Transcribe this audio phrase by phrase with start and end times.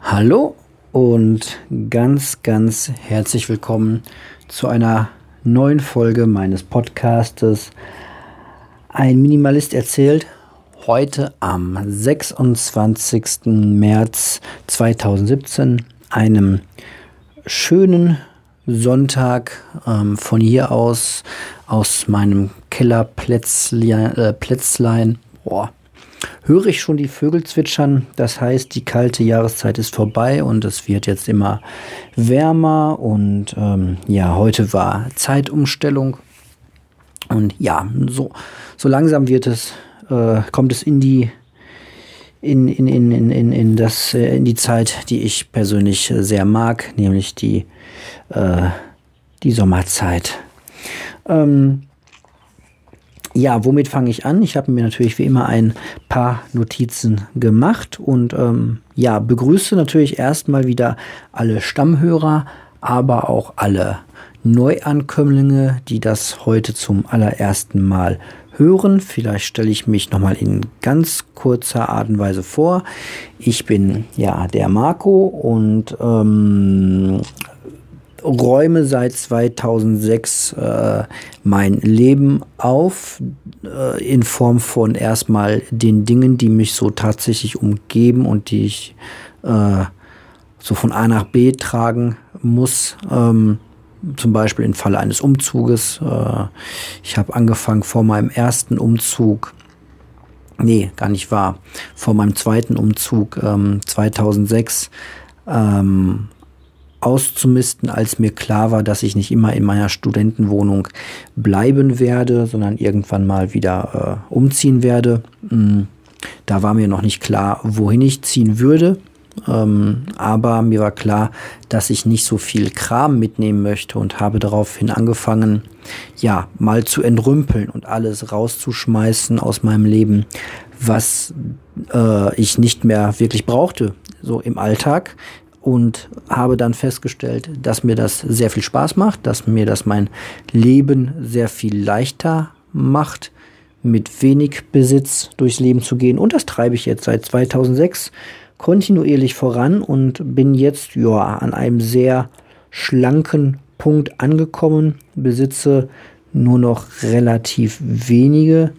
[0.00, 0.56] Hallo
[0.92, 4.02] und ganz, ganz herzlich willkommen
[4.48, 5.10] zu einer
[5.44, 7.70] neuen Folge meines Podcastes
[8.88, 10.26] Ein Minimalist erzählt.
[10.86, 13.46] Heute am 26.
[13.46, 16.60] März 2017, einem
[17.46, 18.18] schönen
[18.66, 21.22] Sonntag ähm, von hier aus,
[21.66, 25.72] aus meinem Kellerplätzlein, äh, Plätzlein, boah,
[26.44, 28.06] höre ich schon die Vögel zwitschern.
[28.16, 31.60] Das heißt, die kalte Jahreszeit ist vorbei und es wird jetzt immer
[32.16, 32.98] wärmer.
[32.98, 36.16] Und ähm, ja, heute war Zeitumstellung.
[37.28, 38.30] Und ja, so,
[38.76, 39.72] so langsam wird es,
[40.08, 41.30] äh, kommt es in die
[42.42, 46.94] in, in, in, in, in, das, äh, in die Zeit, die ich persönlich sehr mag,
[46.96, 47.66] nämlich die,
[48.30, 48.68] äh,
[49.42, 50.38] die Sommerzeit.
[51.28, 51.82] Ähm,
[53.32, 54.42] ja, womit fange ich an?
[54.42, 55.74] Ich habe mir natürlich wie immer ein
[56.08, 60.96] paar Notizen gemacht und ähm, ja, begrüße natürlich erstmal wieder
[61.32, 62.46] alle Stammhörer,
[62.80, 63.98] aber auch alle
[64.42, 68.18] Neuankömmlinge, die das heute zum allerersten Mal
[68.56, 69.00] hören.
[69.00, 72.84] Vielleicht stelle ich mich nochmal in ganz kurzer Art und Weise vor.
[73.38, 77.20] Ich bin ja der Marco und ähm,
[78.24, 81.04] räume seit 2006 äh,
[81.44, 83.22] mein Leben auf
[83.64, 88.94] äh, in Form von erstmal den Dingen, die mich so tatsächlich umgeben und die ich
[89.42, 89.84] äh,
[90.58, 92.96] so von A nach B tragen muss.
[93.10, 93.58] Ähm,
[94.16, 96.00] zum Beispiel im Falle eines Umzuges.
[96.02, 96.44] Äh,
[97.02, 99.54] ich habe angefangen vor meinem ersten Umzug.
[100.58, 101.58] Nee, gar nicht wahr.
[101.94, 104.90] Vor meinem zweiten Umzug ähm, 2006
[105.46, 106.28] ähm,
[107.00, 110.88] auszumisten, als mir klar war, dass ich nicht immer in meiner Studentenwohnung
[111.36, 115.22] bleiben werde, sondern irgendwann mal wieder äh, umziehen werde.
[115.42, 115.82] Mm,
[116.46, 118.98] da war mir noch nicht klar, wohin ich ziehen würde.
[119.48, 121.30] Ähm, aber mir war klar,
[121.68, 125.62] dass ich nicht so viel Kram mitnehmen möchte und habe daraufhin angefangen,
[126.16, 130.26] ja, mal zu entrümpeln und alles rauszuschmeißen aus meinem Leben,
[130.80, 131.32] was
[131.92, 135.16] äh, ich nicht mehr wirklich brauchte, so im Alltag
[135.60, 140.08] und habe dann festgestellt, dass mir das sehr viel Spaß macht, dass mir das mein
[140.52, 143.30] Leben sehr viel leichter macht,
[143.82, 146.18] mit wenig Besitz durchs Leben zu gehen.
[146.18, 148.12] Und das treibe ich jetzt seit 2006
[148.58, 152.28] kontinuierlich voran und bin jetzt ja an einem sehr
[152.70, 155.88] schlanken Punkt angekommen, besitze
[156.32, 158.72] nur noch relativ wenige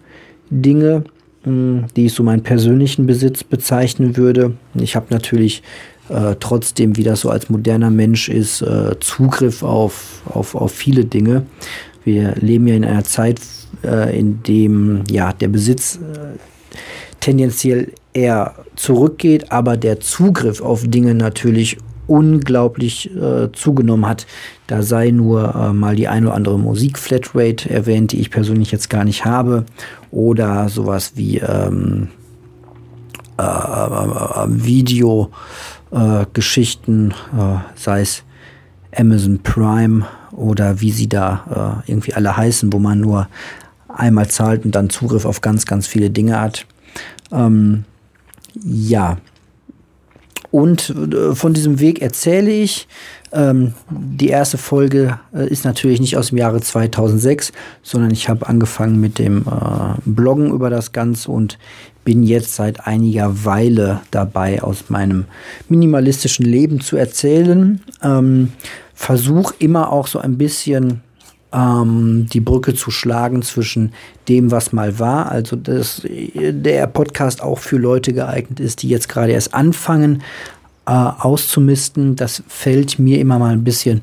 [0.50, 1.04] Dinge,
[1.42, 4.52] hm, die ich so meinen persönlichen Besitz bezeichnen würde.
[4.74, 5.62] Ich habe natürlich
[6.12, 11.04] äh, trotzdem, wie das so als moderner Mensch ist, äh, Zugriff auf, auf, auf viele
[11.04, 11.46] Dinge.
[12.04, 13.40] Wir leben ja in einer Zeit,
[13.84, 16.38] äh, in dem ja, der Besitz äh,
[17.20, 24.26] tendenziell eher zurückgeht, aber der Zugriff auf Dinge natürlich unglaublich äh, zugenommen hat.
[24.66, 28.90] Da sei nur äh, mal die eine oder andere Musik-Flatrate erwähnt, die ich persönlich jetzt
[28.90, 29.64] gar nicht habe.
[30.10, 32.08] Oder sowas wie ähm,
[33.38, 35.30] äh, äh Video,
[35.92, 38.24] äh, Geschichten, äh, sei es
[38.96, 43.28] Amazon Prime oder wie sie da äh, irgendwie alle heißen, wo man nur
[43.88, 46.66] einmal zahlt und dann Zugriff auf ganz, ganz viele Dinge hat.
[47.30, 47.84] Ähm,
[48.64, 49.18] ja.
[50.50, 52.88] Und äh, von diesem Weg erzähle ich.
[53.34, 58.46] Ähm, die erste Folge äh, ist natürlich nicht aus dem Jahre 2006, sondern ich habe
[58.46, 61.58] angefangen mit dem äh, Bloggen über das Ganze und
[62.04, 65.24] bin jetzt seit einiger Weile dabei, aus meinem
[65.68, 67.80] minimalistischen Leben zu erzählen.
[68.02, 68.52] Ähm,
[68.94, 71.00] Versuch immer auch so ein bisschen
[71.52, 73.92] ähm, die Brücke zu schlagen zwischen
[74.28, 75.30] dem, was mal war.
[75.30, 80.22] Also, dass der Podcast auch für Leute geeignet ist, die jetzt gerade erst anfangen
[80.86, 82.16] äh, auszumisten.
[82.16, 84.02] Das fällt mir immer mal ein bisschen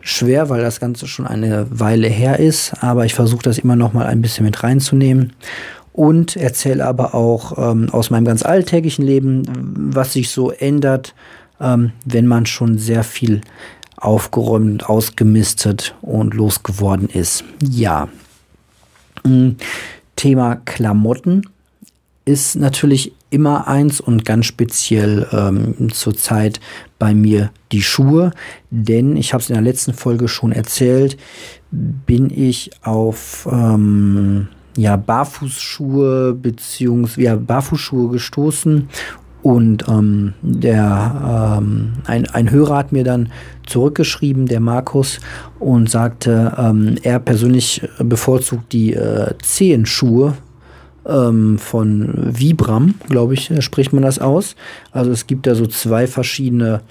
[0.00, 2.72] schwer, weil das Ganze schon eine Weile her ist.
[2.82, 5.32] Aber ich versuche das immer noch mal ein bisschen mit reinzunehmen
[5.98, 9.42] und erzähle aber auch ähm, aus meinem ganz alltäglichen Leben,
[9.92, 11.12] was sich so ändert,
[11.60, 13.40] ähm, wenn man schon sehr viel
[13.96, 17.42] aufgeräumt, ausgemistet und losgeworden ist.
[17.60, 18.08] Ja.
[19.24, 19.56] Mhm.
[20.14, 21.42] Thema Klamotten
[22.24, 26.60] ist natürlich immer eins und ganz speziell ähm, zurzeit
[27.00, 28.30] bei mir die Schuhe,
[28.70, 31.16] denn ich habe es in der letzten Folge schon erzählt,
[31.72, 34.46] bin ich auf ähm,
[34.78, 38.88] ja, Barfußschuhe beziehungsweise ja, Barfußschuhe gestoßen
[39.42, 43.32] und ähm, der ähm, ein, ein Hörer hat mir dann
[43.66, 45.20] zurückgeschrieben, der Markus,
[45.58, 50.34] und sagte, ähm, er persönlich bevorzugt die äh, Zehenschuhe
[51.06, 54.54] ähm, von Vibram, glaube ich, spricht man das aus.
[54.92, 56.82] Also es gibt da so zwei verschiedene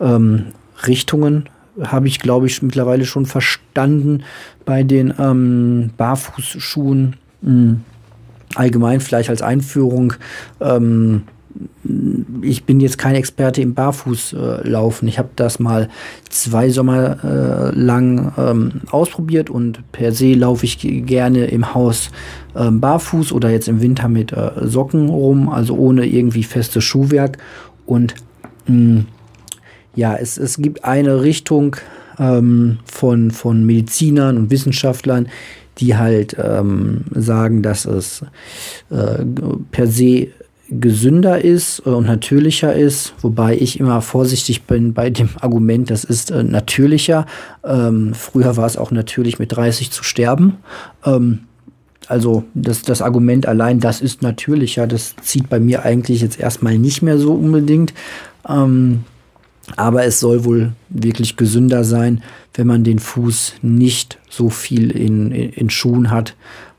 [0.00, 0.46] ähm,
[0.86, 1.48] Richtungen,
[1.82, 4.22] habe ich, glaube ich, mittlerweile schon verstanden
[4.64, 7.16] bei den ähm, Barfußschuhen.
[7.44, 7.82] Hm.
[8.54, 10.14] Allgemein vielleicht als Einführung.
[10.60, 11.22] Ähm,
[12.42, 15.06] ich bin jetzt kein Experte im Barfußlaufen.
[15.06, 15.88] Ich habe das mal
[16.28, 22.10] zwei Sommer äh, lang ähm, ausprobiert und per se laufe ich gerne im Haus
[22.54, 27.38] äh, barfuß oder jetzt im Winter mit äh, Socken rum, also ohne irgendwie festes Schuhwerk.
[27.86, 28.14] Und
[28.66, 29.06] mh, hm,
[29.94, 31.76] ja, es, es gibt eine Richtung
[32.18, 35.28] ähm, von, von Medizinern und Wissenschaftlern,
[35.78, 38.22] die halt ähm, sagen, dass es
[38.90, 39.24] äh,
[39.70, 40.28] per se
[40.70, 46.30] gesünder ist und natürlicher ist, wobei ich immer vorsichtig bin bei dem Argument, das ist
[46.30, 47.26] äh, natürlicher.
[47.64, 50.56] Ähm, früher war es auch natürlich, mit 30 zu sterben.
[51.04, 51.40] Ähm,
[52.06, 56.78] also das, das Argument allein, das ist natürlicher, das zieht bei mir eigentlich jetzt erstmal
[56.78, 57.94] nicht mehr so unbedingt.
[58.48, 59.04] Ähm,
[59.76, 62.22] aber es soll wohl wirklich gesünder sein,
[62.54, 66.36] wenn man den Fuß nicht so viel in, in, Schuhen hat,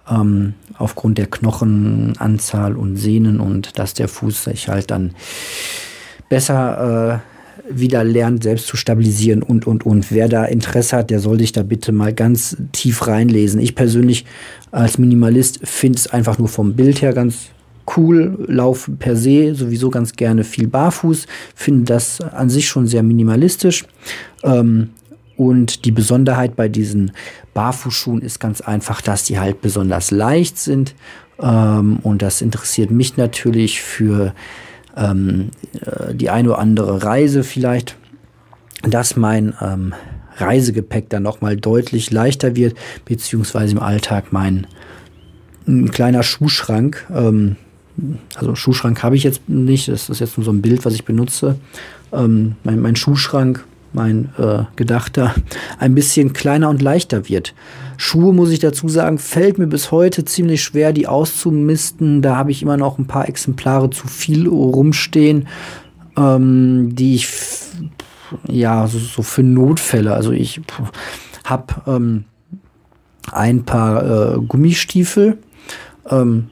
[0.10, 5.16] ähm, aufgrund der Knochenanzahl und Sehnen und dass der Fuß sich halt dann
[6.30, 7.36] besser äh,
[7.70, 10.12] wieder lernt, selbst zu stabilisieren und, und, und.
[10.12, 13.60] Wer da Interesse hat, der soll sich da bitte mal ganz tief reinlesen.
[13.60, 14.26] Ich persönlich
[14.72, 17.48] als Minimalist finde es einfach nur vom Bild her ganz
[17.96, 23.04] cool, laufe per se sowieso ganz gerne viel barfuß, finde das an sich schon sehr
[23.04, 23.86] minimalistisch.
[24.44, 24.90] Ähm,
[25.38, 27.12] und die Besonderheit bei diesen
[27.54, 30.96] Barfußschuhen ist ganz einfach, dass die halt besonders leicht sind.
[31.40, 34.34] Ähm, und das interessiert mich natürlich für
[34.96, 35.50] ähm,
[35.86, 37.98] äh, die eine oder andere Reise vielleicht,
[38.84, 39.94] dass mein ähm,
[40.38, 44.68] Reisegepäck dann nochmal deutlich leichter wird, beziehungsweise im Alltag mein
[45.68, 47.56] ein kleiner Schuhschrank, ähm,
[48.36, 51.06] also Schuhschrank habe ich jetzt nicht, das ist jetzt nur so ein Bild, was ich
[51.06, 51.58] benutze.
[52.12, 55.34] Ähm, mein, mein, Schuhschrank, mein äh, gedachter,
[55.80, 57.54] ein bisschen kleiner und leichter wird.
[57.98, 62.22] Schuhe, muss ich dazu sagen, fällt mir bis heute ziemlich schwer, die auszumisten.
[62.22, 65.48] Da habe ich immer noch ein paar Exemplare zu viel rumstehen,
[66.18, 67.30] ähm, die ich
[68.48, 70.60] ja so, so, für Notfälle, also ich
[71.46, 72.26] habe ähm,
[73.32, 75.38] ein paar äh, Gummistiefel.
[76.10, 76.50] Ähm,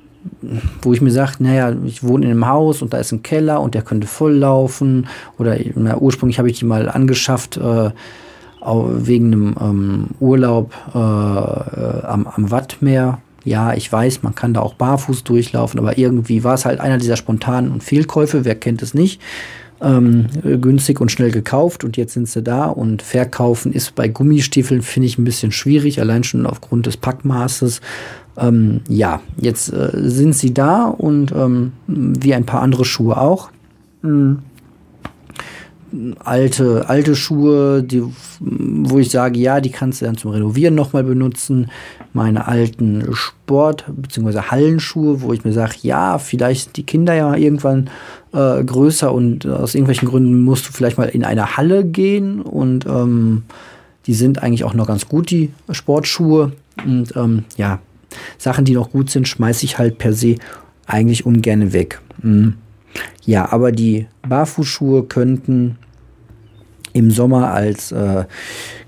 [0.81, 3.61] wo ich mir sage, naja, ich wohne in einem Haus und da ist ein Keller
[3.61, 5.07] und der könnte voll laufen.
[5.37, 7.91] Oder na, ursprünglich habe ich die mal angeschafft äh,
[8.61, 13.19] wegen einem ähm, Urlaub äh, äh, am, am Wattmeer.
[13.45, 16.97] Ja, ich weiß, man kann da auch barfuß durchlaufen, aber irgendwie war es halt einer
[16.97, 19.21] dieser spontanen Fehlkäufe, wer kennt es nicht.
[19.81, 20.27] Ähm,
[20.61, 25.07] günstig und schnell gekauft und jetzt sind sie da und verkaufen ist bei Gummistiefeln, finde
[25.07, 27.81] ich, ein bisschen schwierig, allein schon aufgrund des Packmaßes.
[28.37, 33.49] Ähm, ja, jetzt äh, sind sie da und ähm, wie ein paar andere Schuhe auch.
[34.01, 34.39] Mhm.
[36.23, 38.01] Alte, alte Schuhe, die,
[38.39, 41.69] wo ich sage, ja, die kannst du dann zum Renovieren nochmal benutzen.
[42.13, 44.39] Meine alten Sport- bzw.
[44.49, 47.91] Hallenschuhe, wo ich mir sage, ja, vielleicht die Kinder ja irgendwann
[48.33, 52.87] äh, größer und aus irgendwelchen Gründen musst du vielleicht mal in eine Halle gehen und
[52.87, 53.43] ähm,
[54.07, 56.53] die sind eigentlich auch noch ganz gut, die Sportschuhe.
[56.83, 57.79] Und ähm, ja,
[58.37, 60.35] Sachen, die noch gut sind, schmeiße ich halt per se
[60.85, 62.01] eigentlich ungern weg.
[62.21, 62.55] Mhm.
[63.25, 65.77] Ja, aber die Barfußschuhe könnten
[66.93, 68.25] im Sommer als äh,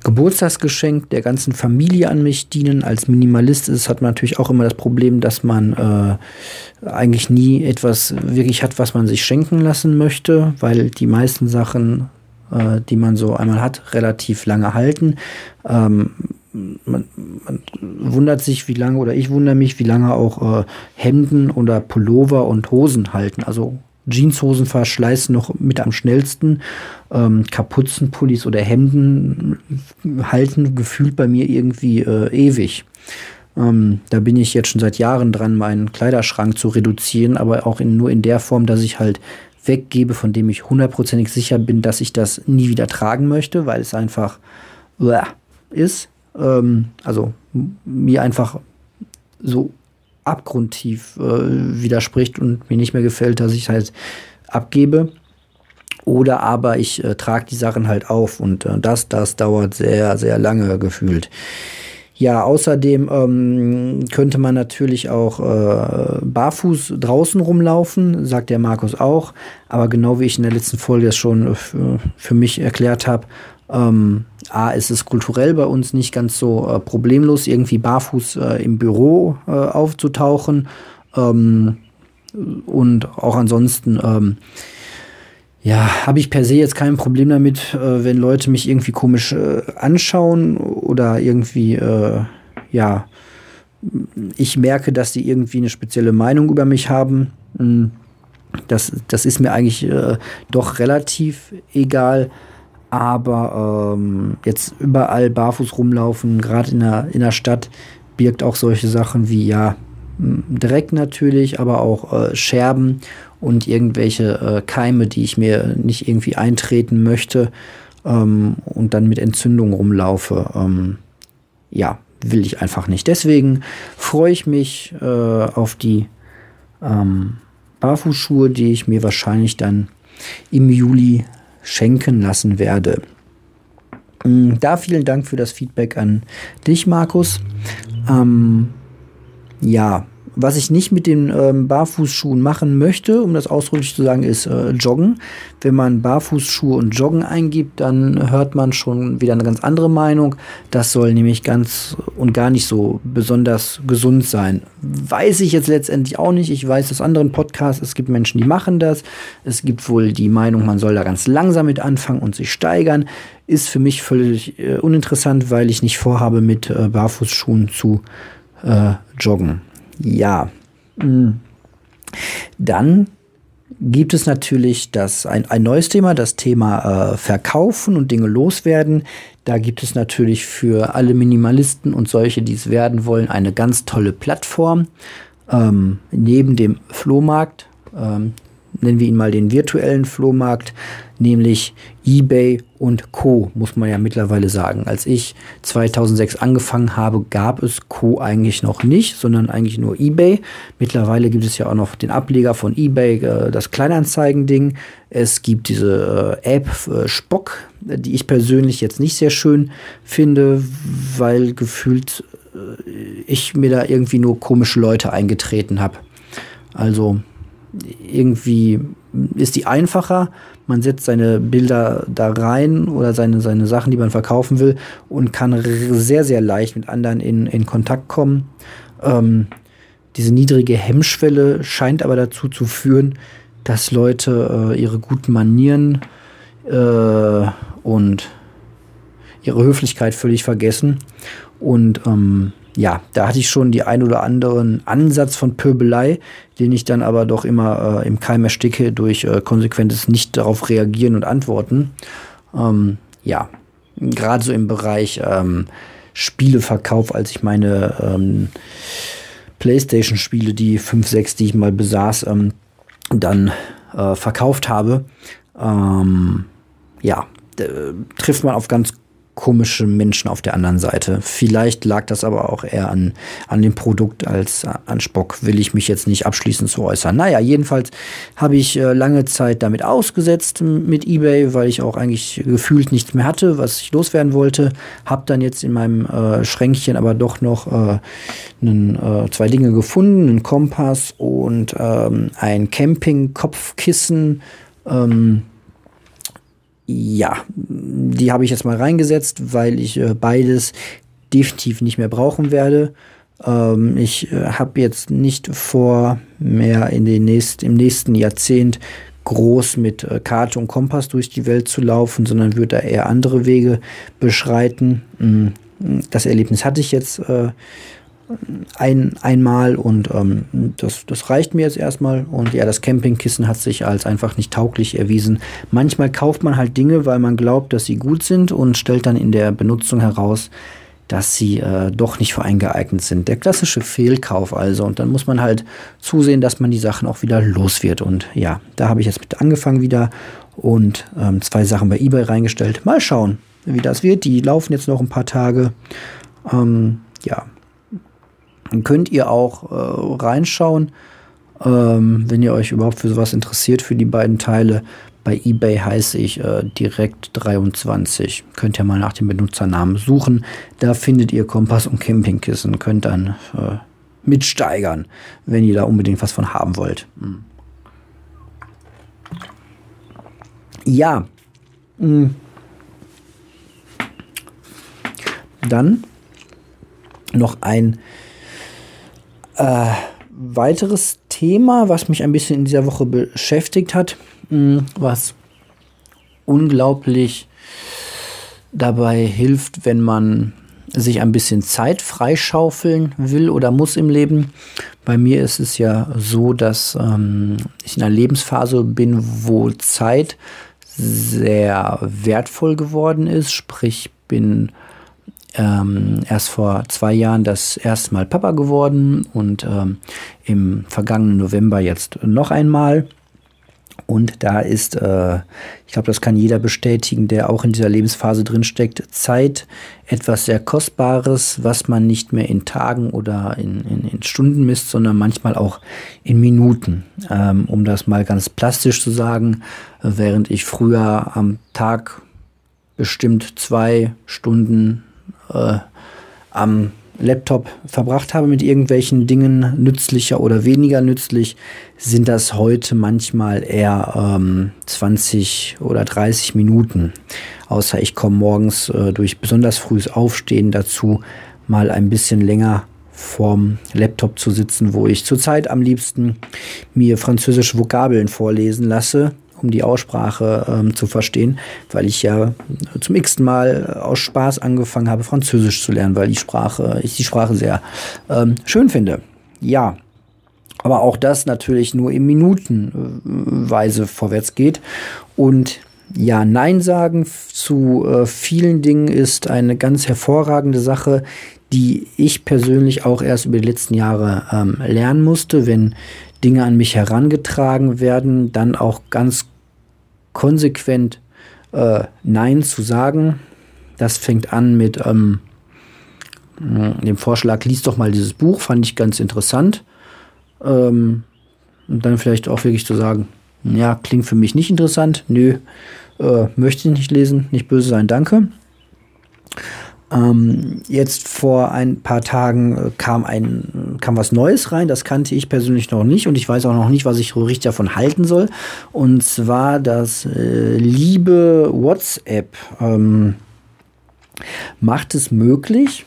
[0.04, 2.84] Geburtstagsgeschenk der ganzen Familie an mich dienen.
[2.84, 7.66] Als Minimalist ist, hat man natürlich auch immer das Problem, dass man äh, eigentlich nie
[7.66, 12.10] etwas wirklich hat, was man sich schenken lassen möchte, weil die meisten Sachen,
[12.52, 15.16] äh, die man so einmal hat, relativ lange halten.
[15.68, 16.12] Ähm,
[16.86, 17.06] man,
[17.46, 21.80] man, wundert sich, wie lange, oder ich wundere mich, wie lange auch äh, Hemden oder
[21.80, 23.44] Pullover und Hosen halten.
[23.44, 26.62] Also Jeanshosen verschleißen noch mit am schnellsten.
[27.12, 29.60] Ähm, Kapuzenpullis oder Hemden
[30.24, 32.86] halten gefühlt bei mir irgendwie äh, ewig.
[33.58, 37.80] Ähm, da bin ich jetzt schon seit Jahren dran, meinen Kleiderschrank zu reduzieren, aber auch
[37.80, 39.20] in, nur in der Form, dass ich halt
[39.66, 43.82] weggebe, von dem ich hundertprozentig sicher bin, dass ich das nie wieder tragen möchte, weil
[43.82, 44.40] es einfach
[45.00, 45.22] uh,
[45.72, 47.34] ist ähm, also
[47.86, 48.60] mir einfach
[49.42, 49.72] so
[50.24, 53.94] abgrundtief äh, widerspricht und mir nicht mehr gefällt, dass ich es halt
[54.48, 55.12] abgebe.
[56.04, 60.18] Oder aber ich äh, trage die Sachen halt auf und äh, das, das dauert sehr,
[60.18, 61.30] sehr lange gefühlt.
[62.18, 69.34] Ja, außerdem ähm, könnte man natürlich auch äh, barfuß draußen rumlaufen, sagt der Markus auch.
[69.68, 73.28] Aber genau wie ich in der letzten Folge das schon für mich erklärt habe,
[73.70, 78.64] ähm, A, ist es kulturell bei uns nicht ganz so äh, problemlos, irgendwie barfuß äh,
[78.64, 80.68] im Büro äh, aufzutauchen.
[81.16, 81.78] Ähm,
[82.66, 84.38] und auch ansonsten, ähm,
[85.64, 89.34] ja, habe ich per se jetzt kein Problem damit, äh, wenn Leute mich irgendwie komisch
[89.34, 92.22] äh, anschauen oder irgendwie, äh,
[92.72, 93.08] ja,
[94.38, 97.32] ich merke, dass sie irgendwie eine spezielle Meinung über mich haben.
[97.58, 97.92] Hm,
[98.68, 99.86] das, das ist mir eigentlich
[100.50, 102.32] doch relativ egal.
[102.96, 107.70] Aber ähm, jetzt überall barfuß rumlaufen, gerade in der, in der Stadt,
[108.16, 109.76] birgt auch solche Sachen wie, ja,
[110.18, 113.02] Dreck natürlich, aber auch äh, Scherben
[113.42, 117.52] und irgendwelche äh, Keime, die ich mir nicht irgendwie eintreten möchte
[118.06, 120.52] ähm, und dann mit Entzündung rumlaufe.
[120.56, 121.00] Ähm,
[121.70, 123.08] ja, will ich einfach nicht.
[123.08, 123.60] Deswegen
[123.98, 126.08] freue ich mich äh, auf die
[126.82, 127.34] ähm,
[127.82, 129.90] Barfußschuhe, die ich mir wahrscheinlich dann
[130.50, 131.26] im Juli
[131.66, 133.02] schenken lassen werde.
[134.24, 136.24] Mm, da vielen Dank für das Feedback an
[136.66, 137.42] dich, Markus.
[138.10, 138.70] Ähm,
[139.60, 140.06] ja,
[140.36, 144.46] was ich nicht mit den ähm, Barfußschuhen machen möchte, um das ausdrücklich zu sagen, ist
[144.46, 145.20] äh, Joggen.
[145.62, 150.36] Wenn man Barfußschuhe und Joggen eingibt, dann hört man schon wieder eine ganz andere Meinung.
[150.70, 154.62] Das soll nämlich ganz und gar nicht so besonders gesund sein.
[154.82, 156.52] Weiß ich jetzt letztendlich auch nicht.
[156.52, 159.04] Ich weiß aus anderen Podcasts, es gibt Menschen, die machen das.
[159.44, 163.06] Es gibt wohl die Meinung, man soll da ganz langsam mit anfangen und sich steigern.
[163.48, 168.02] Ist für mich völlig äh, uninteressant, weil ich nicht vorhabe, mit äh, Barfußschuhen zu
[168.64, 169.62] äh, joggen.
[170.00, 170.50] Ja.
[171.00, 171.40] Hm.
[172.58, 173.08] Dann
[173.80, 179.04] gibt es natürlich das, ein, ein neues Thema, das Thema äh, Verkaufen und Dinge loswerden.
[179.44, 183.86] Da gibt es natürlich für alle Minimalisten und solche, die es werden wollen, eine ganz
[183.86, 184.88] tolle Plattform.
[185.50, 188.34] Ähm, neben dem Flohmarkt, ähm,
[188.82, 190.74] nennen wir ihn mal den virtuellen Flohmarkt,
[191.20, 191.74] nämlich
[192.06, 194.84] eBay und Co, muss man ja mittlerweile sagen.
[194.86, 200.42] Als ich 2006 angefangen habe, gab es Co eigentlich noch nicht, sondern eigentlich nur eBay.
[200.80, 204.76] Mittlerweile gibt es ja auch noch den Ableger von eBay, äh, das Kleinanzeigen-Ding.
[205.10, 209.72] Es gibt diese äh, App äh, Spock, die ich persönlich jetzt nicht sehr schön
[210.04, 210.64] finde,
[211.18, 212.24] weil gefühlt
[213.28, 215.98] ich mir da irgendwie nur komische Leute eingetreten habe.
[216.74, 217.20] Also
[218.12, 218.80] irgendwie
[219.36, 220.32] ist die einfacher.
[220.68, 224.76] Man setzt seine Bilder da rein oder seine, seine Sachen, die man verkaufen will
[225.10, 228.50] und kann sehr, sehr leicht mit anderen in, in Kontakt kommen.
[229.02, 229.48] Ähm,
[230.16, 233.16] diese niedrige Hemmschwelle scheint aber dazu zu führen,
[233.64, 236.02] dass Leute äh, ihre guten Manieren
[236.66, 237.48] äh,
[237.84, 238.30] und
[239.44, 241.00] ihre Höflichkeit völlig vergessen
[241.60, 246.20] und ähm, ja, da hatte ich schon die ein oder anderen Ansatz von Pöbelei,
[246.60, 250.70] den ich dann aber doch immer äh, im Keim ersticke durch äh, konsequentes Nicht darauf
[250.70, 251.92] reagieren und antworten.
[252.54, 253.50] Ähm, ja,
[253.98, 255.68] gerade so im Bereich ähm,
[256.14, 258.50] Spieleverkauf, als ich meine ähm,
[259.60, 262.54] PlayStation-Spiele, die 5, 6, die ich mal besaß, ähm,
[263.10, 263.52] dann
[263.96, 265.06] äh, verkauft habe,
[265.60, 266.46] ähm,
[267.02, 267.26] ja,
[268.18, 268.94] trifft man auf ganz
[269.36, 271.20] komische Menschen auf der anderen Seite.
[271.22, 273.14] Vielleicht lag das aber auch eher an,
[273.48, 275.44] an dem Produkt als an Spock.
[275.44, 277.16] Will ich mich jetzt nicht abschließend zu äußern.
[277.16, 277.92] Naja, jedenfalls
[278.38, 283.14] habe ich äh, lange Zeit damit ausgesetzt mit eBay, weil ich auch eigentlich gefühlt nichts
[283.14, 284.72] mehr hatte, was ich loswerden wollte.
[285.06, 288.00] Hab dann jetzt in meinem äh, Schränkchen aber doch noch äh,
[288.62, 294.42] einen, äh, zwei Dinge gefunden, einen Kompass und ähm, ein Camping-Kopfkissen.
[294.88, 295.44] Ähm,
[296.88, 300.74] ja, die habe ich jetzt mal reingesetzt, weil ich äh, beides
[301.34, 302.94] definitiv nicht mehr brauchen werde.
[303.44, 308.80] Ähm, ich äh, habe jetzt nicht vor, mehr in den nächst, im nächsten Jahrzehnt
[309.24, 313.08] groß mit äh, Karte und Kompass durch die Welt zu laufen, sondern würde da eher
[313.08, 313.80] andere Wege
[314.20, 315.02] beschreiten.
[315.20, 315.48] Mm,
[316.10, 317.50] das Erlebnis hatte ich jetzt äh,
[318.78, 320.46] ein, einmal und ähm,
[320.78, 322.26] das, das reicht mir jetzt erstmal.
[322.32, 325.40] Und ja, das Campingkissen hat sich als einfach nicht tauglich erwiesen.
[325.72, 329.16] Manchmal kauft man halt Dinge, weil man glaubt, dass sie gut sind und stellt dann
[329.16, 330.50] in der Benutzung heraus,
[331.08, 333.28] dass sie äh, doch nicht für einen geeignet sind.
[333.28, 334.86] Der klassische Fehlkauf also.
[334.86, 335.64] Und dann muss man halt
[336.00, 338.02] zusehen, dass man die Sachen auch wieder los wird.
[338.02, 340.10] Und ja, da habe ich jetzt mit angefangen wieder
[340.56, 342.86] und ähm, zwei Sachen bei eBay reingestellt.
[342.86, 344.24] Mal schauen, wie das wird.
[344.24, 345.74] Die laufen jetzt noch ein paar Tage.
[346.52, 347.46] Ähm, ja,
[348.76, 350.92] dann könnt ihr auch äh, reinschauen,
[351.64, 354.84] ähm, wenn ihr euch überhaupt für sowas interessiert, für die beiden Teile.
[355.24, 358.44] Bei eBay heiße ich äh, direkt 23.
[358.56, 360.44] Könnt ihr mal nach dem Benutzernamen suchen.
[360.80, 362.78] Da findet ihr Kompass und Campingkissen.
[362.78, 363.78] Könnt dann äh,
[364.24, 365.08] mitsteigern,
[365.46, 367.08] wenn ihr da unbedingt was von haben wollt.
[367.20, 367.44] Hm.
[370.84, 371.26] Ja.
[371.98, 372.36] Hm.
[375.70, 376.04] Dann
[377.34, 377.98] noch ein
[379.58, 379.92] äh,
[380.30, 384.18] weiteres Thema, was mich ein bisschen in dieser Woche beschäftigt hat,
[384.50, 385.34] hm, was
[386.46, 387.48] unglaublich
[388.72, 390.54] dabei hilft, wenn man
[390.88, 394.54] sich ein bisschen Zeit freischaufeln will oder muss im Leben.
[395.04, 400.38] Bei mir ist es ja so, dass ähm, ich in einer Lebensphase bin, wo Zeit
[400.86, 403.52] sehr wertvoll geworden ist.
[403.52, 404.72] Sprich, bin
[405.58, 409.98] ähm, erst vor zwei Jahren das erste Mal Papa geworden und ähm,
[410.44, 413.08] im vergangenen November jetzt noch einmal.
[414.08, 415.38] Und da ist, äh,
[415.88, 419.68] ich glaube, das kann jeder bestätigen, der auch in dieser Lebensphase drinsteckt, Zeit
[420.06, 424.92] etwas sehr Kostbares, was man nicht mehr in Tagen oder in, in, in Stunden misst,
[424.92, 425.80] sondern manchmal auch
[426.24, 427.06] in Minuten.
[427.30, 429.64] Ähm, um das mal ganz plastisch zu sagen,
[430.04, 432.22] während ich früher am Tag
[432.98, 435.04] bestimmt zwei Stunden
[435.54, 435.78] äh,
[436.52, 441.56] am Laptop verbracht habe mit irgendwelchen Dingen, nützlicher oder weniger nützlich,
[441.98, 447.14] sind das heute manchmal eher ähm, 20 oder 30 Minuten.
[447.68, 451.22] Außer ich komme morgens äh, durch besonders frühes Aufstehen dazu,
[451.68, 456.36] mal ein bisschen länger vorm Laptop zu sitzen, wo ich zurzeit am liebsten
[456.94, 461.60] mir französische Vokabeln vorlesen lasse um die Aussprache ähm, zu verstehen,
[461.92, 462.54] weil ich ja
[463.00, 467.24] zum x Mal aus Spaß angefangen habe, Französisch zu lernen, weil die Sprache, ich die
[467.24, 467.82] Sprache sehr
[468.30, 469.22] ähm, schön finde.
[469.62, 469.98] Ja.
[470.84, 474.82] Aber auch das natürlich nur in Minutenweise vorwärts geht.
[475.36, 475.80] Und
[476.16, 481.24] ja, Nein sagen zu äh, vielen Dingen ist eine ganz hervorragende Sache,
[481.74, 485.96] die ich persönlich auch erst über die letzten Jahre ähm, lernen musste, wenn
[486.44, 489.46] Dinge an mich herangetragen werden, dann auch ganz
[490.34, 491.20] konsequent
[491.72, 493.40] äh, Nein zu sagen.
[493.98, 495.40] Das fängt an mit ähm,
[496.60, 499.84] dem Vorschlag, lies doch mal dieses Buch, fand ich ganz interessant.
[500.64, 501.24] Ähm,
[501.88, 503.28] und dann vielleicht auch wirklich zu sagen,
[503.64, 505.58] ja, klingt für mich nicht interessant, nö,
[506.20, 508.48] äh, möchte ich nicht lesen, nicht böse sein, danke.
[510.16, 515.36] Ähm, jetzt vor ein paar Tagen äh, kam ein kam was Neues rein, das kannte
[515.36, 517.96] ich persönlich noch nicht und ich weiß auch noch nicht, was ich so richtig davon
[517.96, 518.48] halten soll.
[518.92, 523.36] Und zwar das äh, liebe WhatsApp ähm,
[524.80, 526.06] macht es möglich,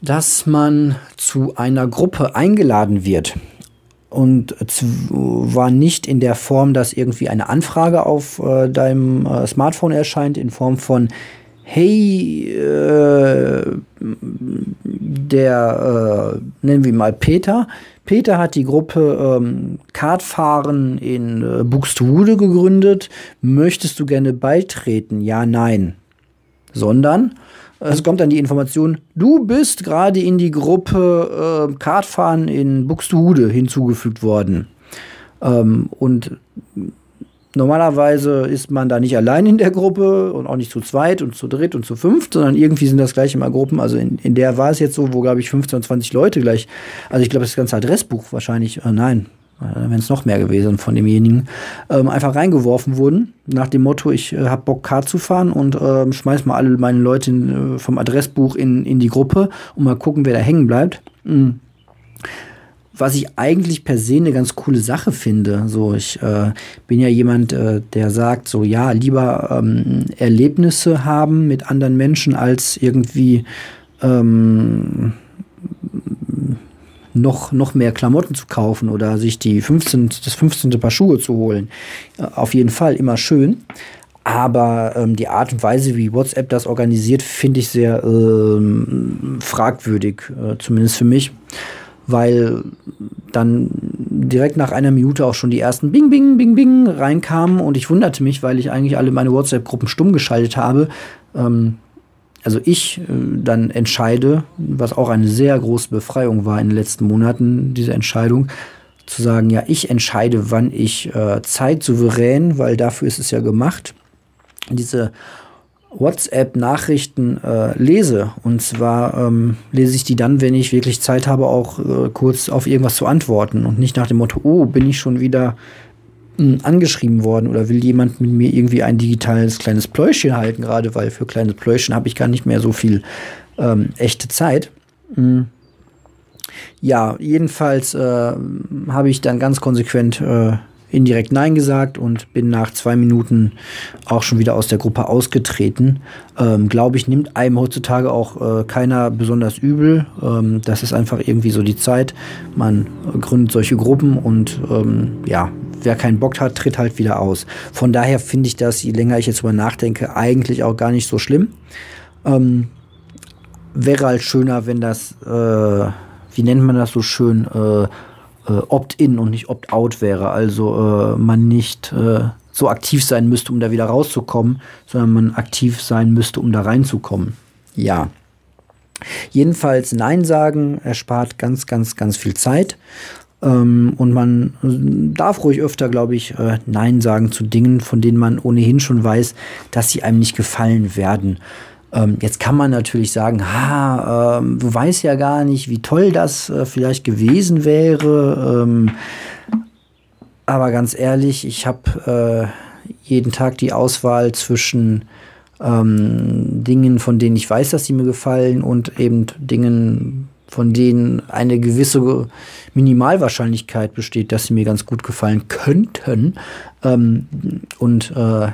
[0.00, 3.36] dass man zu einer Gruppe eingeladen wird.
[4.08, 9.92] Und zwar nicht in der Form, dass irgendwie eine Anfrage auf äh, deinem äh, Smartphone
[9.92, 11.08] erscheint, in Form von
[11.72, 13.64] hey, äh,
[14.80, 17.68] der, äh, nennen wir mal Peter.
[18.04, 23.08] Peter hat die Gruppe ähm, Kartfahren in äh, Buxtehude gegründet.
[23.40, 25.20] Möchtest du gerne beitreten?
[25.20, 25.94] Ja, nein.
[26.72, 27.36] Sondern
[27.78, 33.48] es kommt dann die Information, du bist gerade in die Gruppe äh, Kartfahren in Buxtehude
[33.48, 34.66] hinzugefügt worden.
[35.40, 36.32] Ähm, und
[37.54, 41.34] Normalerweise ist man da nicht allein in der Gruppe und auch nicht zu zweit und
[41.34, 43.80] zu dritt und zu fünft, sondern irgendwie sind das gleich immer Gruppen.
[43.80, 46.68] Also in, in der war es jetzt so, wo, glaube ich, 15, 20 Leute gleich,
[47.08, 49.26] also ich glaube, das ganze Adressbuch wahrscheinlich, äh, nein,
[49.60, 51.48] äh, wenn es noch mehr gewesen von demjenigen,
[51.88, 55.74] ähm, einfach reingeworfen wurden, nach dem Motto, ich äh, habe Bock, Kart zu fahren und
[55.74, 59.82] äh, schmeiß mal alle meine Leute in, äh, vom Adressbuch in, in die Gruppe und
[59.82, 61.02] mal gucken, wer da hängen bleibt.
[61.24, 61.58] Mhm
[63.00, 65.64] was ich eigentlich per se eine ganz coole Sache finde.
[65.66, 66.52] So, ich äh,
[66.86, 72.34] bin ja jemand, äh, der sagt, so ja, lieber ähm, Erlebnisse haben mit anderen Menschen
[72.34, 73.44] als irgendwie
[74.02, 75.14] ähm,
[77.14, 80.70] noch, noch mehr Klamotten zu kaufen oder sich die 15, das 15.
[80.78, 81.68] Paar Schuhe zu holen.
[82.18, 83.64] Äh, auf jeden Fall immer schön.
[84.22, 90.22] Aber ähm, die Art und Weise, wie WhatsApp das organisiert, finde ich sehr ähm, fragwürdig,
[90.30, 91.32] äh, zumindest für mich
[92.12, 92.62] weil
[93.32, 97.76] dann direkt nach einer Minute auch schon die ersten Bing, Bing, Bing, Bing reinkamen und
[97.76, 100.88] ich wunderte mich, weil ich eigentlich alle meine WhatsApp-Gruppen stumm geschaltet habe.
[101.34, 101.76] Ähm,
[102.42, 107.06] also ich äh, dann entscheide, was auch eine sehr große Befreiung war in den letzten
[107.06, 108.48] Monaten, diese Entscheidung,
[109.06, 113.40] zu sagen, ja, ich entscheide, wann ich äh, Zeit souverän, weil dafür ist es ja
[113.40, 113.94] gemacht,
[114.70, 115.10] diese
[115.90, 118.30] WhatsApp-Nachrichten äh, lese.
[118.42, 122.48] Und zwar ähm, lese ich die dann, wenn ich wirklich Zeit habe, auch äh, kurz
[122.48, 125.56] auf irgendwas zu antworten und nicht nach dem Motto, oh, bin ich schon wieder
[126.38, 130.62] mh, hm, angeschrieben worden oder will jemand mit mir irgendwie ein digitales kleines Pläuschen halten,
[130.62, 133.02] gerade weil für kleine Pläuschen habe ich gar nicht mehr so viel
[133.58, 134.70] ähm, echte Zeit.
[135.16, 135.46] Mhm.
[136.80, 138.32] Ja, jedenfalls äh,
[138.88, 140.52] habe ich dann ganz konsequent äh,
[140.90, 143.52] indirekt Nein gesagt und bin nach zwei Minuten
[144.06, 146.00] auch schon wieder aus der Gruppe ausgetreten.
[146.38, 150.06] Ähm, Glaube ich, nimmt einem heutzutage auch äh, keiner besonders übel.
[150.22, 152.14] Ähm, das ist einfach irgendwie so die Zeit.
[152.56, 152.86] Man
[153.20, 155.50] gründet solche Gruppen und ähm, ja,
[155.82, 157.46] wer keinen Bock hat, tritt halt wieder aus.
[157.72, 161.08] Von daher finde ich das, je länger ich jetzt drüber nachdenke, eigentlich auch gar nicht
[161.08, 161.48] so schlimm.
[162.24, 162.68] Ähm,
[163.74, 165.28] wäre halt schöner, wenn das, äh,
[166.34, 167.86] wie nennt man das so schön, äh,
[168.46, 170.30] äh, Opt-in und nicht Opt-out wäre.
[170.30, 172.20] Also äh, man nicht äh,
[172.52, 176.62] so aktiv sein müsste, um da wieder rauszukommen, sondern man aktiv sein müsste, um da
[176.62, 177.36] reinzukommen.
[177.74, 178.08] Ja.
[179.30, 182.76] Jedenfalls Nein sagen erspart ganz, ganz, ganz viel Zeit.
[183.42, 184.54] Ähm, und man
[185.14, 189.02] darf ruhig öfter, glaube ich, äh, Nein sagen zu Dingen, von denen man ohnehin schon
[189.02, 189.34] weiß,
[189.70, 191.38] dass sie einem nicht gefallen werden.
[191.92, 196.12] Ähm, jetzt kann man natürlich sagen, ha, ähm, du weißt ja gar nicht, wie toll
[196.12, 198.62] das äh, vielleicht gewesen wäre.
[198.62, 198.90] Ähm,
[200.46, 205.04] aber ganz ehrlich, ich habe äh, jeden Tag die Auswahl zwischen
[205.60, 211.22] ähm, Dingen, von denen ich weiß, dass sie mir gefallen und eben Dingen, von denen
[211.28, 212.28] eine gewisse
[212.74, 216.34] Minimalwahrscheinlichkeit besteht, dass sie mir ganz gut gefallen könnten.
[216.82, 217.26] Ähm,
[217.78, 218.48] und äh,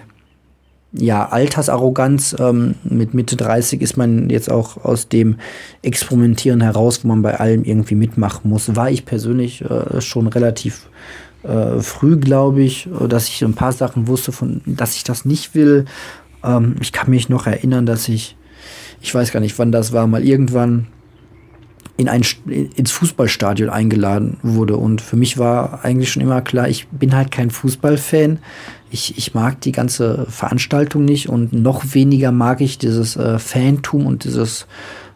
[0.98, 2.36] ja, Altersarroganz.
[2.38, 5.36] Ähm, mit Mitte 30 ist man jetzt auch aus dem
[5.82, 8.74] Experimentieren heraus, wo man bei allem irgendwie mitmachen muss.
[8.74, 10.88] War ich persönlich äh, schon relativ
[11.42, 15.54] äh, früh, glaube ich, dass ich ein paar Sachen wusste, von, dass ich das nicht
[15.54, 15.84] will.
[16.42, 18.36] Ähm, ich kann mich noch erinnern, dass ich,
[19.00, 20.88] ich weiß gar nicht, wann das war, mal irgendwann
[21.96, 24.76] in ein, ins Fußballstadion eingeladen wurde.
[24.76, 28.38] Und für mich war eigentlich schon immer klar, ich bin halt kein Fußballfan.
[28.96, 34.06] Ich, ich mag die ganze Veranstaltung nicht und noch weniger mag ich dieses äh, Fantum
[34.06, 34.66] und dieses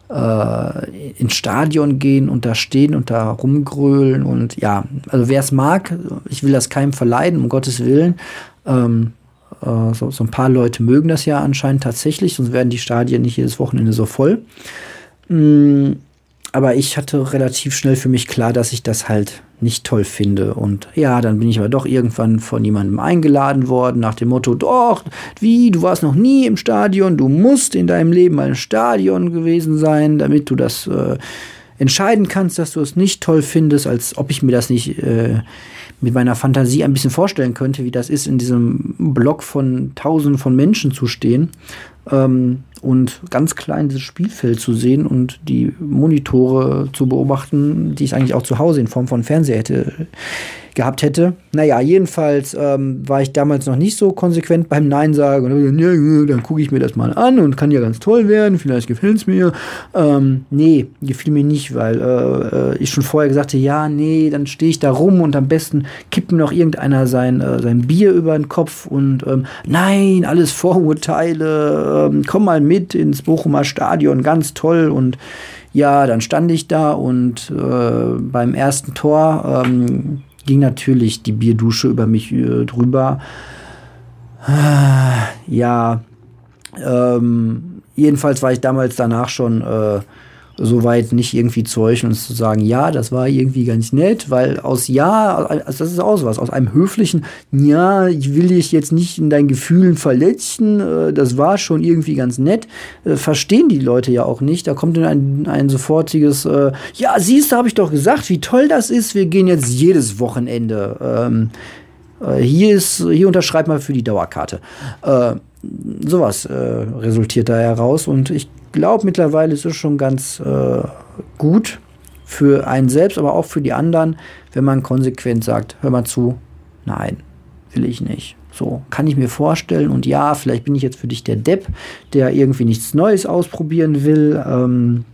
[0.09, 5.51] äh, ins Stadion gehen und da stehen und da rumgrölen und ja, also wer es
[5.51, 5.97] mag,
[6.29, 8.19] ich will das keinem verleiden, um Gottes Willen.
[8.67, 9.13] Ähm,
[9.63, 13.23] äh, so, so ein paar Leute mögen das ja anscheinend tatsächlich, sonst werden die Stadien
[13.23, 14.43] nicht jedes Wochenende so voll.
[15.27, 15.93] Mm
[16.51, 20.53] aber ich hatte relativ schnell für mich klar, dass ich das halt nicht toll finde.
[20.53, 24.55] Und ja, dann bin ich aber doch irgendwann von jemandem eingeladen worden, nach dem Motto,
[24.55, 25.03] doch,
[25.39, 29.31] wie, du warst noch nie im Stadion, du musst in deinem Leben mal im Stadion
[29.33, 31.17] gewesen sein, damit du das äh,
[31.77, 35.41] entscheiden kannst, dass du es nicht toll findest, als ob ich mir das nicht äh,
[35.99, 40.37] mit meiner Fantasie ein bisschen vorstellen könnte, wie das ist, in diesem Block von tausenden
[40.37, 41.49] von Menschen zu stehen
[42.09, 48.15] ähm, und ganz klein dieses Spielfeld zu sehen und die Monitore zu beobachten, die ich
[48.15, 50.07] eigentlich auch zu Hause in Form von Fernseher hätte
[50.75, 51.33] gehabt hätte.
[51.53, 55.45] Naja, jedenfalls ähm, war ich damals noch nicht so konsequent beim Nein sagen.
[55.45, 58.27] Und dann, ja, dann gucke ich mir das mal an und kann ja ganz toll
[58.27, 59.51] werden, vielleicht gefällt es mir.
[59.93, 64.29] Ähm, nee, gefiel mir nicht, weil äh, äh ich schon vorher gesagt habe, ja, nee,
[64.29, 67.81] dann stehe ich da rum und am besten kippt mir noch irgendeiner sein, äh, sein
[67.81, 73.63] Bier über den Kopf und ähm, nein, alles Vorurteile, ähm, komm mal mit ins Bochumer
[73.63, 75.17] Stadion, ganz toll und
[75.73, 81.87] ja, dann stand ich da und äh, beim ersten Tor ähm, ging natürlich die Bierdusche
[81.87, 83.19] über mich äh, drüber.
[85.47, 86.01] Ja,
[86.83, 89.99] ähm, jedenfalls war ich damals danach schon äh,
[90.57, 94.59] soweit nicht irgendwie zu euch und zu sagen, ja, das war irgendwie ganz nett, weil
[94.59, 98.91] aus ja, also das ist auch sowas, aus einem höflichen, ja, ich will dich jetzt
[98.91, 102.67] nicht in deinen Gefühlen verletzen, äh, das war schon irgendwie ganz nett,
[103.05, 104.67] äh, verstehen die Leute ja auch nicht.
[104.67, 108.39] Da kommt dann ein, ein sofortiges, äh, ja, siehst du, habe ich doch gesagt, wie
[108.39, 110.97] toll das ist, wir gehen jetzt jedes Wochenende.
[111.01, 111.49] Ähm,
[112.39, 114.59] hier ist, hier unterschreibt mal für die Dauerkarte.
[115.01, 115.33] Äh,
[116.05, 120.83] sowas äh, resultiert da heraus und ich glaube mittlerweile ist es schon ganz äh,
[121.37, 121.79] gut
[122.25, 124.17] für einen selbst, aber auch für die anderen,
[124.53, 126.37] wenn man konsequent sagt, hör mal zu,
[126.85, 127.17] nein,
[127.73, 128.35] will ich nicht.
[128.51, 129.89] So, kann ich mir vorstellen.
[129.89, 131.67] Und ja, vielleicht bin ich jetzt für dich der Depp,
[132.13, 134.41] der irgendwie nichts Neues ausprobieren will.
[134.45, 135.05] Ähm,